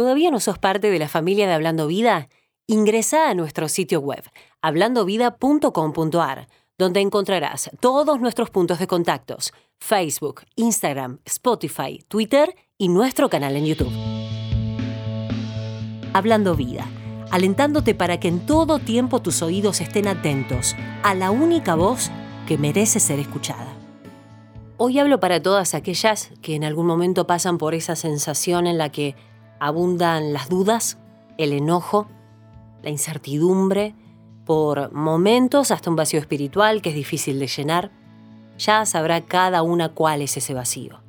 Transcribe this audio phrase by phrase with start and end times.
[0.00, 2.30] ¿Todavía no sos parte de la familia de Hablando Vida?
[2.66, 4.22] Ingresa a nuestro sitio web,
[4.62, 13.56] hablandovida.com.ar, donde encontrarás todos nuestros puntos de contactos, Facebook, Instagram, Spotify, Twitter y nuestro canal
[13.56, 13.92] en YouTube.
[16.14, 16.86] Hablando Vida,
[17.30, 22.10] alentándote para que en todo tiempo tus oídos estén atentos a la única voz
[22.48, 23.76] que merece ser escuchada.
[24.78, 28.88] Hoy hablo para todas aquellas que en algún momento pasan por esa sensación en la
[28.88, 29.14] que
[29.60, 30.98] abundan las dudas,
[31.38, 32.08] el enojo,
[32.82, 33.94] la incertidumbre,
[34.44, 37.92] por momentos hasta un vacío espiritual que es difícil de llenar.
[38.58, 41.00] Ya sabrá cada una cuál es ese vacío.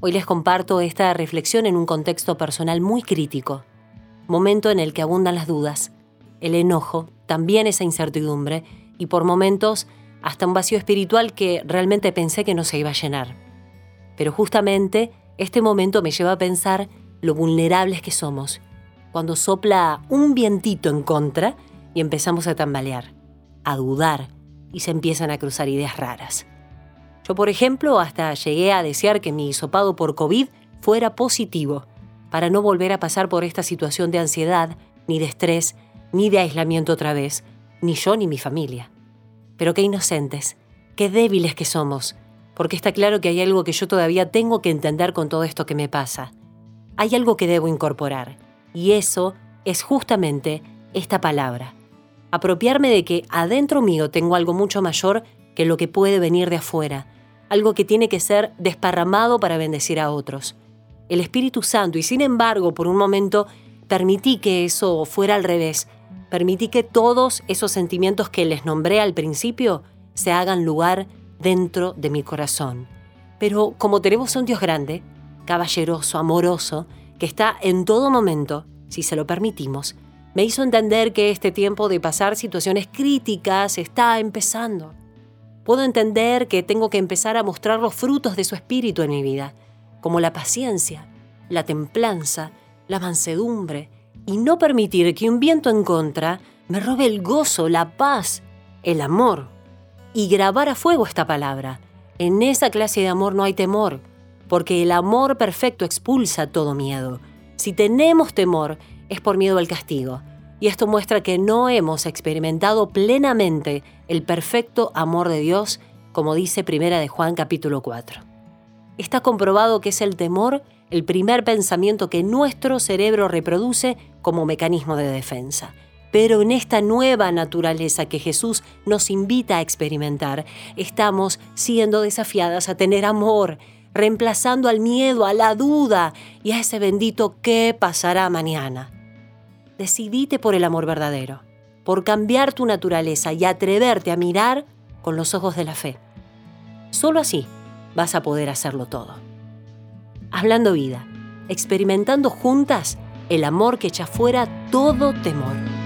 [0.00, 3.64] Hoy les comparto esta reflexión en un contexto personal muy crítico,
[4.26, 5.92] momento en el que abundan las dudas,
[6.40, 8.64] el enojo, también esa incertidumbre
[8.98, 9.88] y por momentos
[10.22, 13.34] hasta un vacío espiritual que realmente pensé que no se iba a llenar.
[14.16, 16.88] Pero justamente este momento me lleva a pensar
[17.20, 18.60] lo vulnerables que somos
[19.12, 21.56] cuando sopla un vientito en contra
[21.94, 23.14] y empezamos a tambalear,
[23.64, 24.28] a dudar
[24.72, 26.46] y se empiezan a cruzar ideas raras.
[27.26, 30.48] Yo, por ejemplo, hasta llegué a desear que mi hisopado por COVID
[30.80, 31.86] fuera positivo,
[32.30, 35.74] para no volver a pasar por esta situación de ansiedad, ni de estrés,
[36.12, 37.44] ni de aislamiento otra vez,
[37.80, 38.90] ni yo ni mi familia.
[39.56, 40.56] Pero qué inocentes,
[40.94, 42.16] qué débiles que somos,
[42.54, 45.66] porque está claro que hay algo que yo todavía tengo que entender con todo esto
[45.66, 46.32] que me pasa.
[47.00, 48.36] Hay algo que debo incorporar,
[48.74, 51.76] y eso es justamente esta palabra.
[52.32, 55.22] Apropiarme de que adentro mío tengo algo mucho mayor
[55.54, 57.06] que lo que puede venir de afuera,
[57.50, 60.56] algo que tiene que ser desparramado para bendecir a otros.
[61.08, 63.46] El Espíritu Santo, y sin embargo, por un momento,
[63.86, 65.86] permití que eso fuera al revés,
[66.30, 71.06] permití que todos esos sentimientos que les nombré al principio se hagan lugar
[71.38, 72.88] dentro de mi corazón.
[73.38, 75.04] Pero como tenemos un Dios grande,
[75.48, 76.86] caballeroso, amoroso,
[77.18, 79.96] que está en todo momento, si se lo permitimos,
[80.34, 84.92] me hizo entender que este tiempo de pasar situaciones críticas está empezando.
[85.64, 89.22] Puedo entender que tengo que empezar a mostrar los frutos de su espíritu en mi
[89.22, 89.54] vida,
[90.02, 91.08] como la paciencia,
[91.48, 92.52] la templanza,
[92.86, 93.88] la mansedumbre,
[94.26, 98.42] y no permitir que un viento en contra me robe el gozo, la paz,
[98.82, 99.48] el amor.
[100.12, 101.80] Y grabar a fuego esta palabra.
[102.18, 104.02] En esa clase de amor no hay temor,
[104.48, 107.20] porque el amor perfecto expulsa todo miedo.
[107.56, 108.78] Si tenemos temor,
[109.08, 110.22] es por miedo al castigo.
[110.60, 115.80] Y esto muestra que no hemos experimentado plenamente el perfecto amor de Dios,
[116.12, 118.22] como dice Primera de Juan capítulo 4.
[118.96, 124.96] Está comprobado que es el temor el primer pensamiento que nuestro cerebro reproduce como mecanismo
[124.96, 125.74] de defensa.
[126.10, 132.76] Pero en esta nueva naturaleza que Jesús nos invita a experimentar, estamos siendo desafiadas a
[132.76, 133.58] tener amor,
[133.94, 136.12] reemplazando al miedo, a la duda
[136.42, 138.90] y a ese bendito qué pasará mañana.
[139.78, 141.42] Decidite por el amor verdadero,
[141.84, 144.66] por cambiar tu naturaleza y atreverte a mirar
[145.02, 145.98] con los ojos de la fe.
[146.90, 147.46] Solo así
[147.94, 149.14] vas a poder hacerlo todo.
[150.30, 151.06] Hablando vida,
[151.48, 152.98] experimentando juntas
[153.28, 155.77] el amor que echa fuera todo temor.